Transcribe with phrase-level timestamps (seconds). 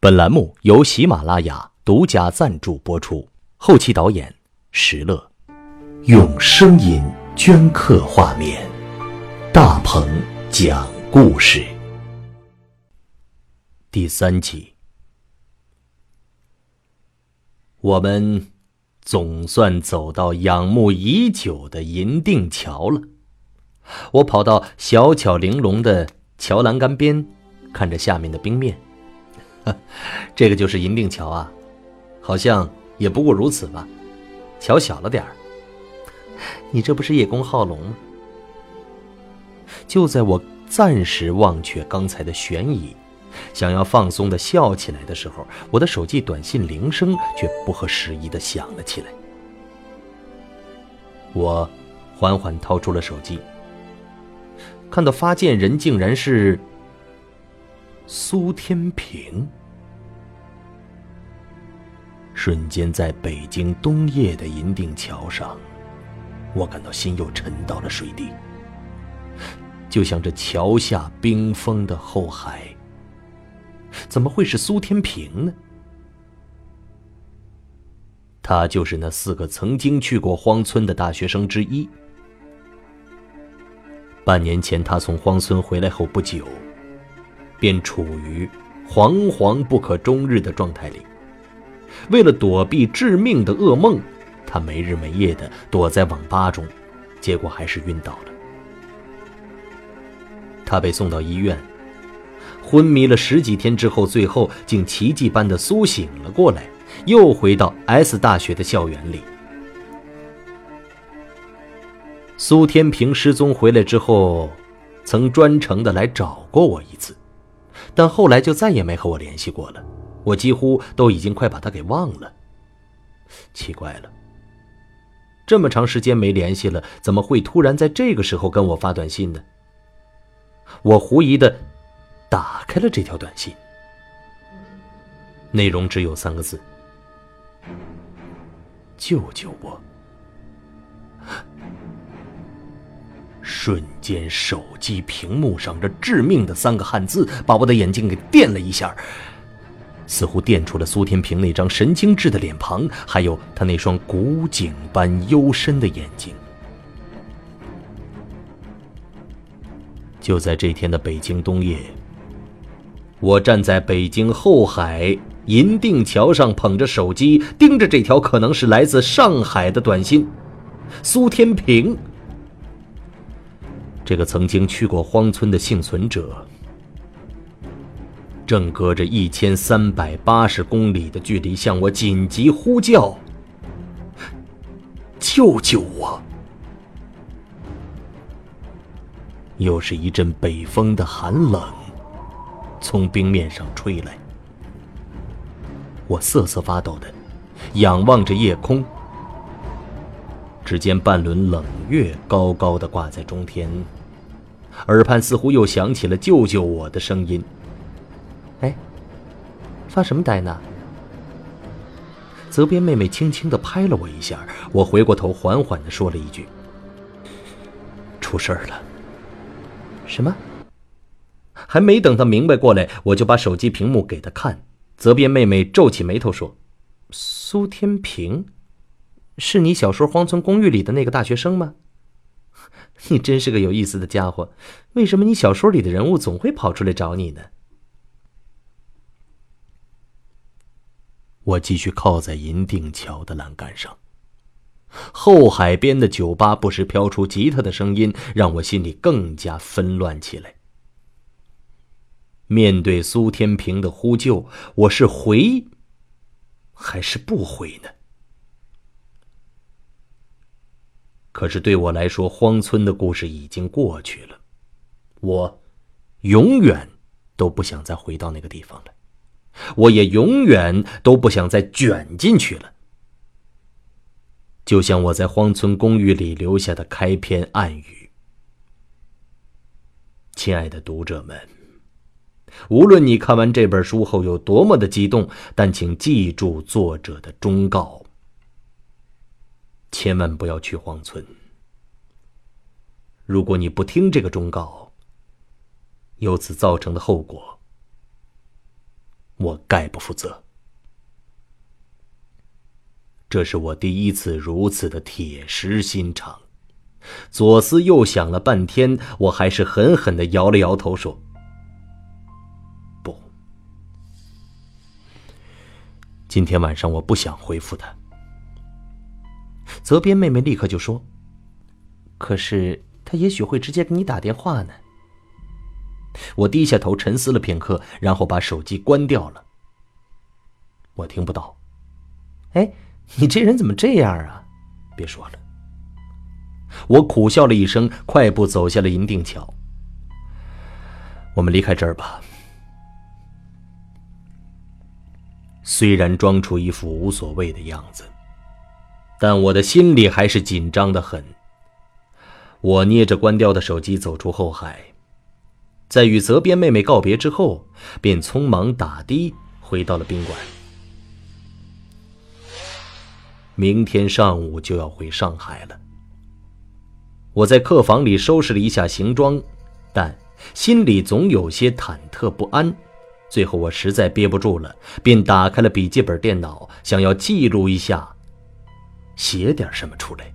[0.00, 4.32] 本栏目由喜马拉雅独家赞助播出，后期导演
[4.70, 5.32] 石乐，
[6.04, 7.02] 用声音
[7.34, 8.64] 镌刻画面，
[9.52, 10.08] 大鹏
[10.52, 11.66] 讲故事。
[13.90, 14.74] 第三集，
[17.80, 18.46] 我们
[19.02, 23.02] 总算走到仰慕已久的银锭桥了。
[24.12, 26.08] 我跑到小巧玲珑的
[26.38, 27.26] 桥栏杆边，
[27.72, 28.78] 看着下面的冰面。
[30.34, 31.50] 这个就是银锭桥啊，
[32.20, 33.86] 好像也不过如此吧。
[34.60, 35.30] 桥小了点儿。
[36.70, 37.94] 你这不是叶公好龙吗？
[39.86, 42.94] 就在我暂时忘却刚才的悬疑，
[43.54, 49.06] 想要放松的笑起来的时候，我的手机短信铃声却不合时宜的响了起来。
[51.32, 51.68] 我
[52.16, 53.38] 缓缓掏出了手机。
[54.90, 56.58] 看到发件人竟然是
[58.10, 59.46] 苏天平，
[62.32, 65.58] 瞬间在北京东叶的银锭桥上，
[66.54, 68.30] 我感到心又沉到了水底，
[69.90, 72.62] 就像这桥下冰封的后海。
[74.08, 75.52] 怎么会是苏天平呢？
[78.40, 81.86] 他就是那四个曾经去过荒村的大学生之一。
[84.24, 86.46] 半年前，他从荒村回来后不久，
[87.58, 88.48] 便处于
[88.88, 91.02] 惶惶不可终日的状态里。
[92.10, 94.00] 为了躲避致命的噩梦，
[94.46, 96.66] 他没日没夜的躲在网吧中，
[97.20, 98.32] 结果还是晕倒了。
[100.64, 101.58] 他被送到医院，
[102.62, 106.64] 昏迷了十几天之后，最后竟奇迹般的苏醒了过来，
[107.06, 109.20] 又回到 S 大学的校园里。
[112.36, 114.50] 苏天平失踪回来之后，
[115.04, 117.16] 曾专程的来找过我一次，
[117.98, 119.84] 但后来就再也没和我联系过了。
[120.22, 122.32] 我几乎都已经快把他给忘了。
[123.52, 124.08] 奇怪了，
[125.44, 129.42] 这么长时间没联系了，怎么会突然在这个时候跟我发短信呢？
[130.82, 131.52] 我狐疑的
[132.30, 133.52] 打开了这条短信，
[135.50, 136.60] 内容只有三个字
[138.96, 139.80] ：“救救我。”
[143.48, 148.94] 瞬间，手机屏幕上这致命的三个汉字把我的眼睛给电了一下，
[150.06, 156.34] 似乎电出了苏天平那张神经质的脸庞，还有他那双古井般幽深的眼睛。
[160.20, 161.78] 就在这天的北京冬夜，
[163.18, 165.16] 我站在北京后海
[165.46, 170.28] 银锭桥上，捧着手机，盯着这条可能是来自上海的短信，
[171.02, 171.96] 苏天平。
[174.08, 176.34] 这个曾经去过荒村的幸存者，
[178.46, 183.14] 正隔着一千三百八十公里的距离向我紧急呼叫
[185.20, 186.18] ：“救救我！”
[189.58, 191.62] 又是一阵北风的寒冷
[192.80, 194.16] 从冰面上吹来，
[196.06, 197.12] 我瑟瑟发抖的
[197.74, 198.82] 仰望着夜空，
[200.64, 203.68] 只见半轮冷月高高的挂在中天。
[204.86, 207.42] 耳畔似乎又响起了“救救我”的声音。
[208.60, 208.74] 哎，
[209.88, 210.58] 发什么呆呢？
[212.50, 216.46] 泽边妹妹轻轻的拍了我一下，我回过头，缓缓的说了一句
[218.20, 218.80] ：“出事儿了。”
[220.06, 220.34] 什么？
[221.52, 224.62] 还没等她明白过来，我就把手机屏幕给她看。
[224.96, 226.56] 泽边妹妹皱起眉头说
[227.10, 228.46] ：“苏天平，
[229.36, 231.74] 是你小说《荒村公寓》里的那个大学生吗？”
[233.08, 234.52] 你真是个有意思的家伙，
[234.94, 237.42] 为什么你小说里的人物总会跑出来找你呢？
[241.44, 243.96] 我继续靠在银锭桥的栏杆上，
[244.88, 250.56] 后海边的酒吧不时飘出吉他的声音，让我心里更加纷乱起来。
[252.48, 255.66] 面对苏天平的呼救，我是回
[256.74, 257.88] 还是不回呢？
[261.38, 264.40] 可是对我来说，荒村的故事已经过去了，
[265.20, 265.60] 我
[266.22, 266.88] 永远
[267.36, 268.92] 都不想再回到那个地方了，
[269.76, 272.72] 我也永远都不想再卷进去了。
[274.64, 278.10] 就像我在荒村公寓里留下的开篇暗语
[280.34, 281.40] ：“亲爱的读者们，
[282.68, 288.02] 无论你看完这本书后有多么的激动，但请记住作者的忠告。”
[289.90, 291.24] 千万不要去荒村。
[293.26, 294.92] 如果你不听这个忠告，
[296.16, 297.60] 由此造成的后果，
[299.36, 300.44] 我概不负责。
[303.28, 306.40] 这是我第一次如此的铁石心肠。
[307.30, 311.20] 左思右想了半天，我还是狠狠的摇了摇头，说
[313.04, 313.16] ：“不，
[316.26, 317.94] 今天晚上我不想回复他。”
[319.82, 321.02] 泽边妹妹立刻就说
[322.18, 324.72] ：“可是他也许会直接给你打电话呢。”
[326.36, 329.44] 我低下头沉思了片刻，然后把手机关掉了。
[330.94, 331.56] 我听不到。
[332.54, 332.72] 哎，
[333.16, 334.44] 你这人怎么这样啊？
[334.96, 335.38] 别说了。
[336.88, 339.54] 我苦笑了一声，快步走下了银锭桥。
[341.34, 342.20] 我们离开这儿吧。
[345.62, 348.02] 虽然装出一副无所谓的样子，
[349.20, 351.24] 但我的心里还是紧张的很。
[352.60, 354.78] 我捏着关掉的手机走出后海，
[355.88, 357.66] 在与泽边妹妹告别之后，
[358.00, 360.38] 便匆忙打的回到了宾馆。
[363.54, 365.78] 明天上午就要回上海了。
[367.32, 369.40] 我在客房里收拾了一下行装，
[369.92, 370.16] 但
[370.54, 372.74] 心里总有些忐忑不安。
[373.28, 378.08] 最后我实在憋不住了，便打开了笔记本电脑，想要记录一下，
[379.18, 380.32] 写点什么出来。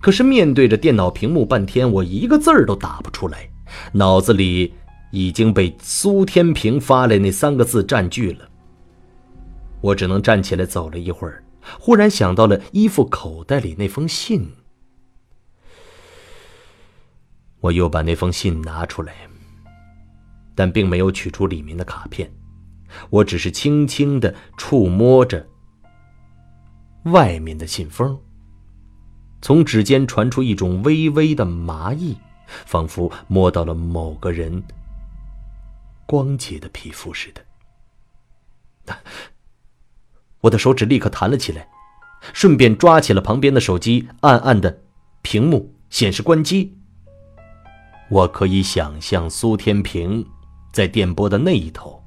[0.00, 3.50] 可是面对着电脑屏幕半天，我一个字儿都打不出来，
[3.92, 4.72] 脑子里
[5.10, 8.48] 已经被苏天平发来那三个字占据了。
[9.80, 11.42] 我只能站起来走了一会儿，
[11.80, 14.46] 忽然想到了衣服口袋里那封信。
[17.60, 19.14] 我又把那封信拿出来，
[20.54, 22.30] 但并没有取出里面的卡片，
[23.08, 25.46] 我只是轻轻的触摸着
[27.04, 28.18] 外面的信封，
[29.40, 32.16] 从指尖传出一种微微的麻意，
[32.46, 34.62] 仿佛摸到了某个人
[36.06, 37.42] 光洁的皮肤似的。
[40.42, 41.68] 我的手指立刻弹了起来，
[42.32, 44.82] 顺便抓起了旁边的手机，暗暗的
[45.22, 46.76] 屏幕显示关机。
[48.10, 50.26] 我可以想象苏天平
[50.72, 52.02] 在电波的那一头，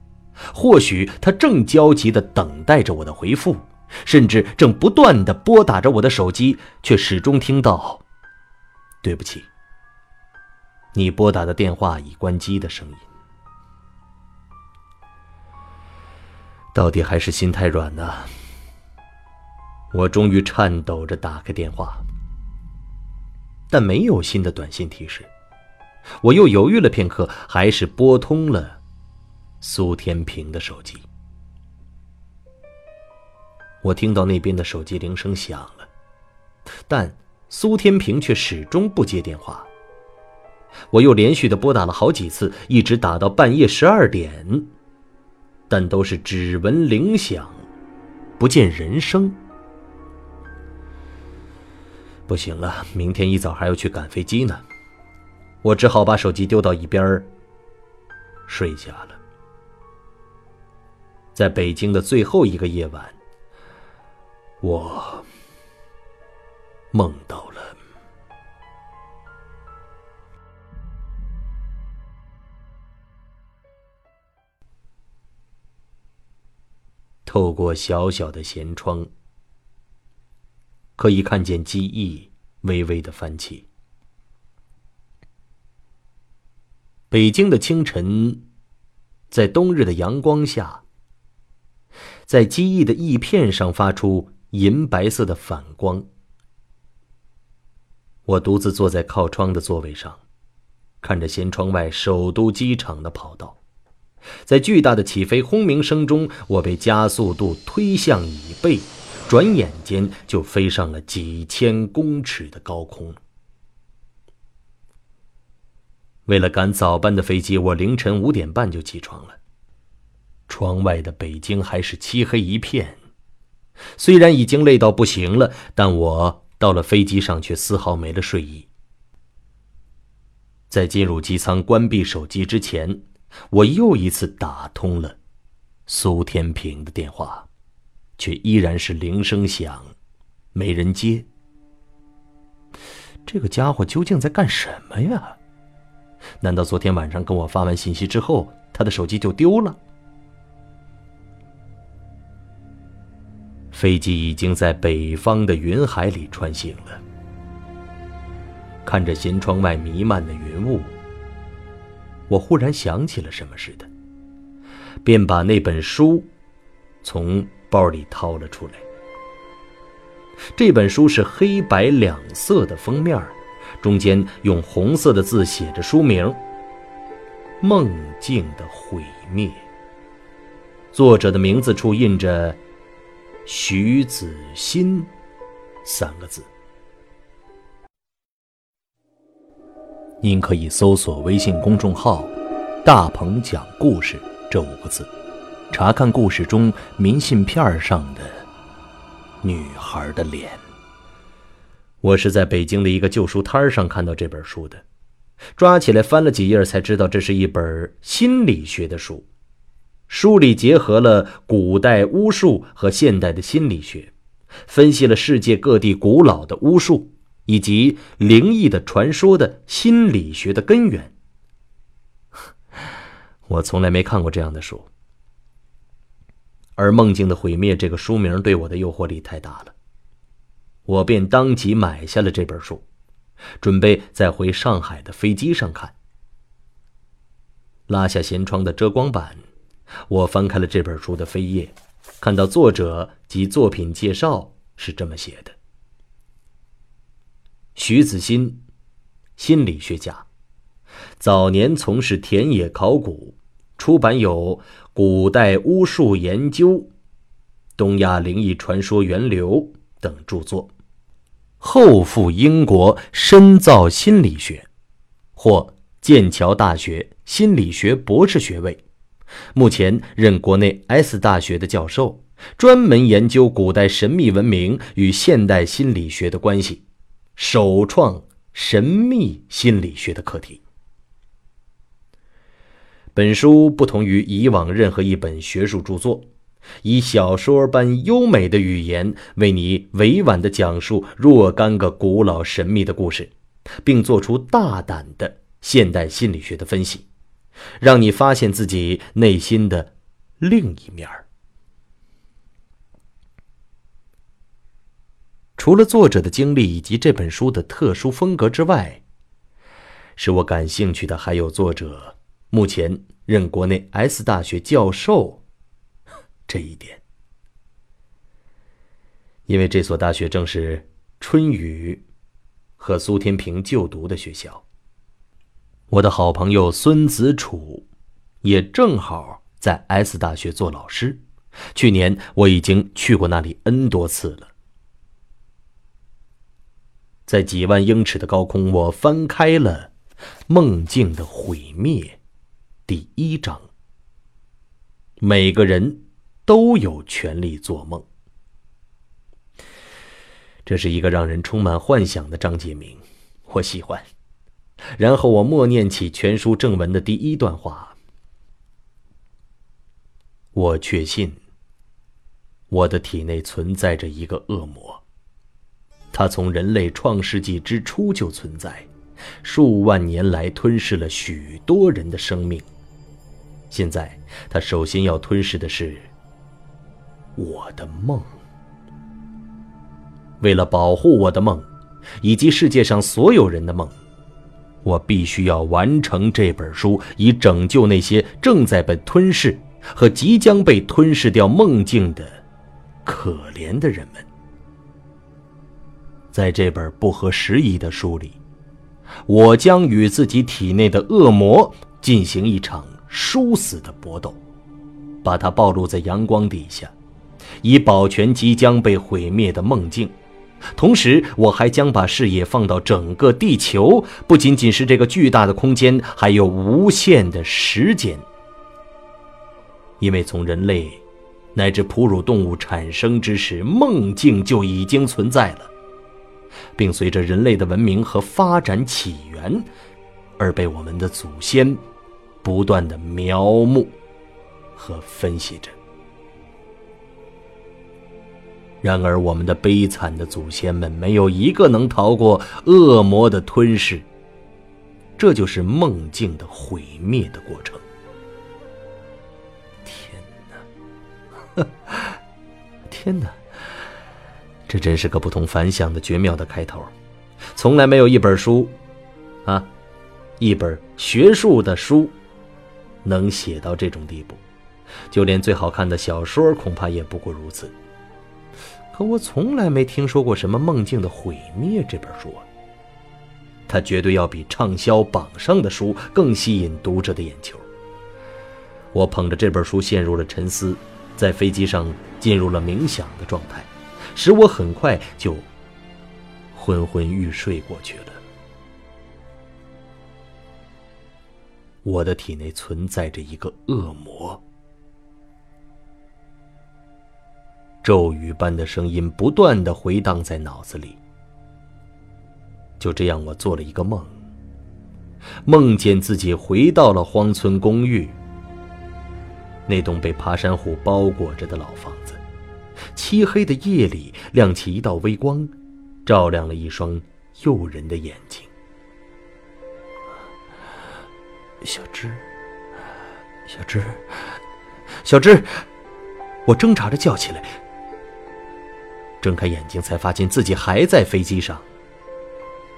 [0.54, 3.56] 或许他正焦急的等待着我的回复，
[4.06, 8.02] 甚至正不断的拨打着我的手机，却始终听到
[9.02, 9.44] “对不起，
[10.94, 12.96] 你拨打的电话已关机”的声音。
[16.74, 18.14] 到底还是心太软呢。
[19.94, 21.98] 我终于颤抖着打开电话，
[23.70, 25.24] 但没有新的短信提示。
[26.22, 28.82] 我又犹豫了片刻，还是拨通了
[29.62, 30.98] 苏天平的手机。
[33.84, 35.88] 我听到那边的手机铃声响了，
[36.88, 37.16] 但
[37.50, 39.64] 苏天平却始终不接电话。
[40.90, 44.66] 我又连续的拨打了好几次，一直打到半夜十二点，
[45.68, 47.48] 但都是只闻铃响，
[48.40, 49.32] 不见人声。
[52.26, 54.60] 不行了，明天一早还要去赶飞机呢。
[55.62, 57.24] 我只好把手机丢到一边儿，
[58.48, 59.10] 睡下了。
[61.34, 63.06] 在北京的最后一个夜晚，
[64.64, 65.26] 我
[66.92, 67.76] 梦到了。
[77.26, 79.06] 透过小小的舷窗，
[80.96, 83.68] 可以看见机翼微微的翻起。
[87.10, 88.48] 北京的清晨，
[89.30, 90.86] 在冬日的阳光下，
[92.26, 96.06] 在机翼的翼片上发出银白色的反光。
[98.24, 100.20] 我独自坐在靠窗的座位上，
[101.02, 103.64] 看着舷窗外首都机场的跑道，
[104.46, 108.80] 在巨大的起飞轰鸣声中，我被加速度推向椅背，
[109.28, 113.16] 转眼间就飞上了几千公尺的高空。
[116.26, 119.40] 为了赶早班的飞机，我凌晨五点半就起床了。
[120.48, 123.00] 窗外的北京还是漆黑一片，
[123.98, 128.68] 虽然已经累到不行了，但我到了飞机上却丝毫没了睡意。
[130.70, 133.02] 在进入机舱关闭手机之前，
[133.50, 135.18] 我又一次打通了
[135.86, 137.48] 苏天平的电话，
[138.18, 139.84] 却依然是铃声响，
[140.52, 141.26] 没人接。
[143.26, 145.38] 这个家伙究竟在干什么呀？
[146.40, 149.76] 难道昨天晚上跟我发完信息之后，他的手机就丢了？
[153.84, 156.98] 飞机已经在北方的云海里穿行了。
[158.86, 160.80] 看着舷窗外弥漫的云雾，
[162.30, 163.86] 我忽然想起了什么似的。
[165.04, 166.24] 便把那本书
[167.02, 168.74] 从包里掏了出来。
[170.56, 173.22] 这本书是黑白两色的封面，
[173.82, 176.26] 中间用红色的字写着书名
[177.60, 179.48] 《梦境的毁灭》。
[180.94, 182.56] 作者的名字处印着
[183.46, 185.06] “徐子欣”
[185.84, 186.42] 三个字。
[190.22, 192.26] 您可以搜索微信公众号
[192.86, 194.18] “大鹏讲故事”
[194.50, 195.06] 这五个字，
[195.74, 198.22] 查看故事中明信片上的
[199.42, 200.50] 女孩的脸。
[202.00, 204.82] 我是在北京的一个旧书摊上看到这本书的，
[205.58, 209.26] 抓起来翻了几页，才知道这是一本心理学的书。
[210.14, 214.14] 书里结合了古代巫术和现代的心理学，
[214.68, 217.10] 分析了世界各地古老的巫术。
[217.46, 221.14] 以及灵异的传说的心理学的根源，
[223.50, 224.88] 我从来没看过这样的书。
[226.76, 229.74] 而《梦境的毁灭》这个书名对我的诱惑力太大了，
[230.84, 232.82] 我便当即买下了这本书，
[233.60, 235.96] 准备在回上海的飞机上看。
[237.88, 239.36] 拉下舷窗的遮光板，
[240.08, 241.74] 我翻开了这本书的扉页，
[242.20, 245.52] 看到作者及作品介绍是这么写的。
[247.76, 248.62] 徐子欣，
[249.36, 250.28] 心理学家，
[251.18, 253.36] 早年从事田野考古，
[253.78, 254.58] 出版有
[254.94, 256.70] 《古代巫术研究》
[257.76, 259.56] 《东亚灵异传说源流》
[260.00, 260.70] 等著作，
[261.58, 264.68] 后赴英国深造心理学，
[265.34, 268.86] 获剑桥大学心理学博士学位，
[269.54, 272.24] 目前任国内 S 大学的教授，
[272.58, 276.84] 专门研究古代神秘文明与现代心理学的关系。
[277.36, 278.24] 首创
[278.54, 280.62] 神秘心理学的课题。
[283.16, 286.22] 本书不同于以往任何一本学术著作，
[286.82, 293.30] 以小说般优美的语言为你委婉的讲述若干个古老神秘的故事，
[293.84, 297.06] 并做出大胆的现代心理学的分析，
[297.80, 299.96] 让你发现自己内心的
[300.38, 301.28] 另一面儿。
[305.56, 309.04] 除了作者的经历以及这本书的特殊风格之外，
[310.16, 312.18] 使我感兴趣的还有作者
[312.50, 315.46] 目前任国内 S 大学教授
[316.46, 317.02] 这一点。
[319.46, 322.06] 因为这所大学正是春雨
[322.76, 324.66] 和苏天平就读的学校。
[325.94, 327.86] 我的好朋友孙子楚
[328.42, 331.22] 也正好在 S 大学做老师，
[331.76, 334.48] 去年我已经去过那里 N 多次了。
[337.28, 339.92] 在几万英尺的高空，我翻开了
[340.48, 342.02] 《梦境的毁灭》
[342.88, 343.62] 第一章。
[345.20, 346.06] 每个人
[346.44, 348.04] 都有权利做梦，
[350.66, 352.98] 这是一个让人充满幻想的章节名，
[353.44, 354.04] 我喜欢。
[354.98, 357.96] 然后我默念起全书正文的第一段话：
[360.52, 361.34] 我确信，
[362.70, 365.02] 我的体内存在着一个恶魔。
[366.12, 368.86] 它从人类创世纪之初就存在，
[369.42, 372.62] 数万年来吞噬了许多人的生命。
[373.70, 374.16] 现在，
[374.48, 375.98] 它首先要吞噬的是
[377.36, 378.22] 我的梦。
[380.42, 381.64] 为了保护我的梦，
[382.22, 383.90] 以及世界上所有人的梦，
[384.84, 392.26] 我必须要完成这本书，以拯救那些正在被吞噬和即将被吞噬掉梦境的
[393.04, 394.24] 可怜的人们。
[396.32, 398.32] 在这本不合时宜的书里，
[399.26, 404.36] 我将与自己体内的恶魔进行一场殊死的搏斗，
[405.24, 406.90] 把它暴露在阳光底下，
[407.62, 410.10] 以保全即将被毁灭的梦境。
[410.76, 418.18] 同时，我还将把视野放到整个地球，不仅仅是这个巨大的空间，还有无限的时间。
[420.00, 420.92] 因为从人类
[421.54, 425.70] 乃至哺乳动物产生之时，梦境就已经存在了。
[426.76, 429.64] 并随着人类的文明和发展起源，
[430.38, 431.76] 而被我们的祖先
[432.44, 433.86] 不断的描摹
[434.76, 435.72] 和分析着。
[438.84, 444.02] 然而，我们的悲惨的祖先们没有一个能逃过恶魔的吞噬。
[445.18, 447.80] 这就是梦境的毁灭的过程。
[449.86, 450.22] 天
[451.56, 451.66] 哪！
[452.92, 453.32] 天哪！
[454.68, 456.84] 这真是个不同凡响的绝妙的开头，
[457.56, 458.68] 从来没有一本书，
[459.46, 459.66] 啊，
[460.40, 462.10] 一本学术的书，
[463.02, 464.36] 能写到这种地步，
[465.10, 467.72] 就连最好看的小说恐怕也不过如此。
[468.96, 472.46] 可我从来没听说过什么《梦境的毁灭》这本书啊！
[473.68, 477.58] 它绝对要比畅销榜上的书更吸引读者的眼球。
[478.92, 480.78] 我捧着这本书陷入了沉思，
[481.18, 483.64] 在飞机上进入了冥想的状态，
[484.14, 485.36] 使我很快就
[486.56, 488.06] 昏昏欲睡过去了。
[491.82, 494.40] 我的体内存在着一个恶魔。
[497.84, 500.98] 咒语般的声音不断的回荡在脑子里。
[502.80, 504.06] 就这样，我做了一个梦，
[505.46, 508.10] 梦见自己回到了荒村公寓。
[509.68, 512.14] 那栋被爬山虎包裹着的老房子，
[512.96, 515.48] 漆黑的夜里亮起一道微光，
[516.06, 517.02] 照亮了一双
[517.44, 518.46] 诱人的眼睛。
[521.64, 522.12] 小芝，
[523.48, 523.82] 小芝，
[525.06, 525.42] 小芝，
[526.46, 527.42] 我挣扎着叫起来。
[529.24, 531.60] 睁开眼睛，才发现自己还在飞机上。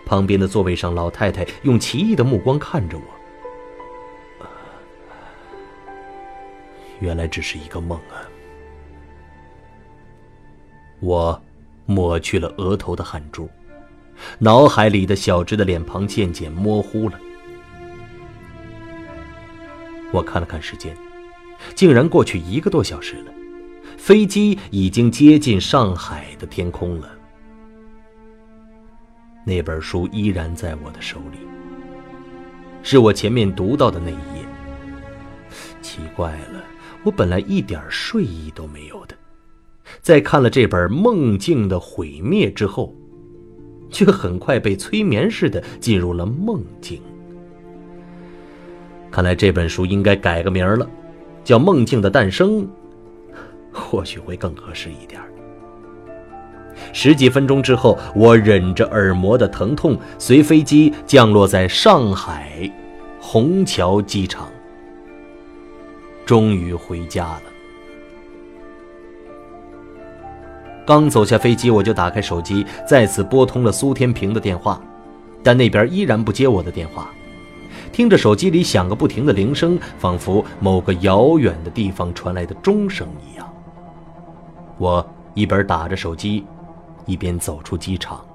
[0.05, 3.03] 旁边的座位上，老太太用奇异的目光看着我。
[6.99, 8.21] 原来只是一个梦啊！
[10.99, 11.41] 我
[11.85, 13.49] 抹去了额头的汗珠，
[14.39, 17.19] 脑海里的小芝的脸庞渐渐模糊了。
[20.11, 20.95] 我看了看时间，
[21.75, 23.35] 竟然过去一个多小时了。
[24.05, 27.09] 飞机已经接近上海的天空了。
[29.43, 31.39] 那本书依然在我的手里，
[32.83, 34.45] 是我前面读到的那一页。
[35.81, 36.63] 奇怪了，
[37.03, 39.15] 我本来一点睡意都没有的，
[40.03, 42.93] 在看了这本《梦境的毁灭》之后，
[43.89, 47.01] 却很快被催眠似的进入了梦境。
[49.09, 50.88] 看来这本书应该改个名了，
[51.43, 52.62] 叫《梦境的诞生》。
[53.75, 55.22] 或许会更合适一点。
[56.91, 62.71] 十几分钟之后，我忍着耳膜的疼痛，随飞机降落在上海
[63.19, 64.47] 虹桥机场，
[66.26, 67.41] 终于回家了。
[70.86, 74.80] 刚走下飞机，我就打开手机，再次拨通了苏天平的电话，
[75.41, 77.10] 但那边依然不接我的电话。
[77.91, 83.35] 听着手机里响个不停的铃声，仿佛某个遥远的地方传来的钟声一样。
[84.77, 86.45] 我一边打着手机，
[87.05, 88.25] 一边走出机场，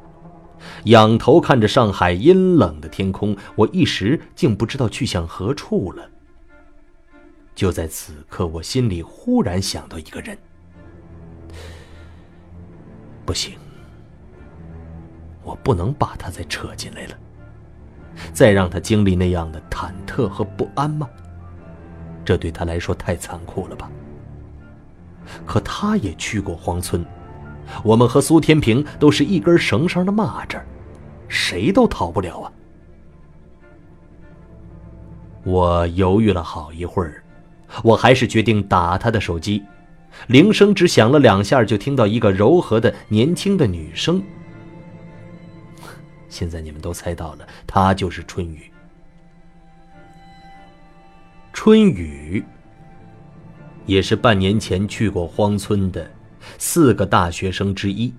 [0.84, 6.08] 仰头看着上海阴冷的天空，我一时竟不知道去向何处了。
[7.54, 10.38] 就在此刻，我心里忽然想到一个人，
[13.26, 13.54] 不行，
[15.42, 17.14] 我不能把他再扯进来了，
[18.32, 21.08] 再让他经历那样的忐忑和不安吗？
[22.24, 23.90] 这对他来说太残酷了吧。
[25.46, 27.04] 可他也去过荒村，
[27.82, 30.60] 我们和苏天平都是一根绳上的蚂蚱，
[31.28, 32.52] 谁都逃不了啊！
[35.44, 37.22] 我犹豫了好一会儿，
[37.82, 39.62] 我还是决定打他的手机。
[40.26, 44.22] 铃声只响了两下，就听到一个柔和的年轻的女声。
[46.28, 48.70] 现在你们都猜到了，她就是春雨。
[51.52, 52.44] 春雨。
[53.86, 56.10] 也是半年前去过荒村的
[56.58, 58.12] 四个大学生之一。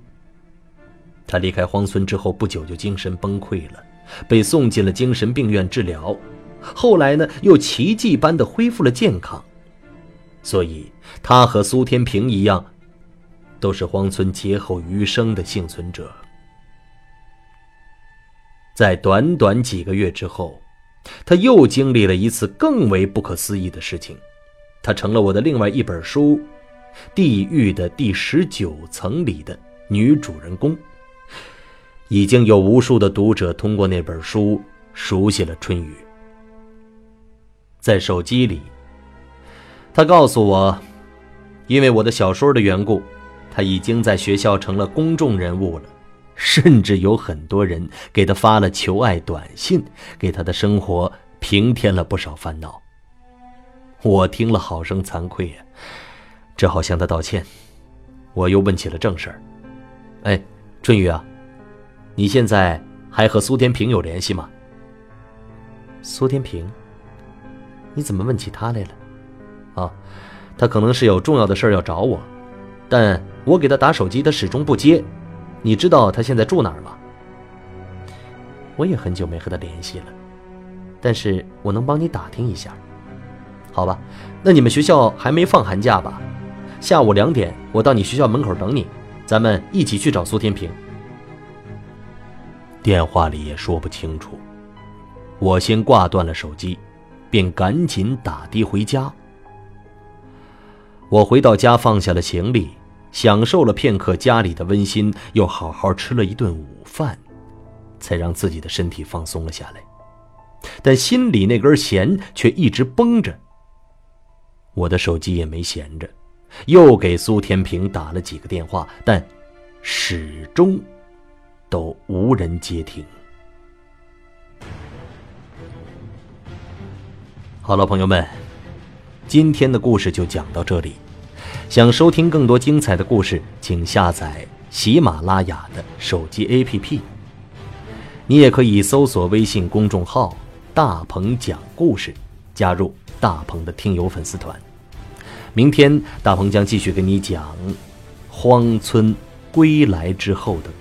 [1.27, 3.83] 他离开荒村之后不久就精神崩溃了，
[4.27, 6.15] 被送进了精神病院治疗。
[6.61, 9.43] 后来呢，又奇迹般的恢复了健康。
[10.43, 10.91] 所以，
[11.23, 12.65] 他和苏天平一样，
[13.59, 16.11] 都是荒村劫后余生的幸存者。
[18.75, 20.59] 在短短几个月之后，
[21.25, 24.17] 他又经历了一次更为不可思议的事情。
[24.81, 26.37] 她成了我的另外一本书
[27.15, 30.77] 《地狱的第十九层》里的女主人公。
[32.07, 34.61] 已经有无数的读者通过那本书
[34.93, 35.95] 熟悉了春雨。
[37.79, 38.61] 在手机里，
[39.93, 40.77] 他告诉我，
[41.67, 43.01] 因为我的小说的缘故，
[43.49, 45.85] 他已经在学校成了公众人物了，
[46.35, 49.81] 甚至有很多人给他发了求爱短信，
[50.19, 52.81] 给他的生活平添了不少烦恼。
[54.03, 55.55] 我听了，好生惭愧呀，
[56.57, 57.45] 只好向他道歉。
[58.33, 59.41] 我又问起了正事儿
[60.23, 60.41] ：“哎，
[60.81, 61.23] 春雨啊，
[62.15, 64.49] 你现在还和苏天平有联系吗？”
[66.01, 66.67] 苏天平，
[67.93, 69.83] 你怎么问起他来了？
[69.83, 69.91] 啊，
[70.57, 72.19] 他可能是有重要的事儿要找我，
[72.89, 75.03] 但我给他打手机，他始终不接。
[75.61, 76.97] 你知道他现在住哪儿吗？
[78.77, 80.05] 我也很久没和他联系了，
[80.99, 82.75] 但是我能帮你打听一下。
[83.71, 83.97] 好吧，
[84.43, 86.21] 那你们学校还没放寒假吧？
[86.79, 88.87] 下午两点，我到你学校门口等你，
[89.25, 90.69] 咱们一起去找苏天平。
[92.83, 94.39] 电话里也说不清楚，
[95.39, 96.77] 我先挂断了手机，
[97.29, 99.11] 便赶紧打的回家。
[101.09, 102.71] 我回到家，放下了行李，
[103.11, 107.17] 享受了片刻家里的温馨，又好好吃了一顿午饭，
[107.99, 109.81] 才让自己的身体放松了下来。
[110.81, 113.37] 但心里那根弦却一直绷着。
[114.73, 116.09] 我的手机也没闲着，
[116.65, 119.25] 又给苏天平打了几个电话，但
[119.81, 120.79] 始终
[121.69, 123.03] 都无人接听。
[127.61, 128.25] 好了，朋友们，
[129.27, 130.93] 今天的故事就讲到这里。
[131.69, 136.99] 想收听更多精彩的故事，请下载喜马拉雅的手机 APP。
[138.27, 140.35] 你也可以搜索微信公众号。
[140.73, 142.13] 大鹏讲故事，
[142.53, 144.53] 加入大鹏的听友粉丝团。
[145.53, 147.55] 明天大鹏将继续给你讲
[148.29, 149.15] 荒村
[149.53, 150.80] 归来之后的。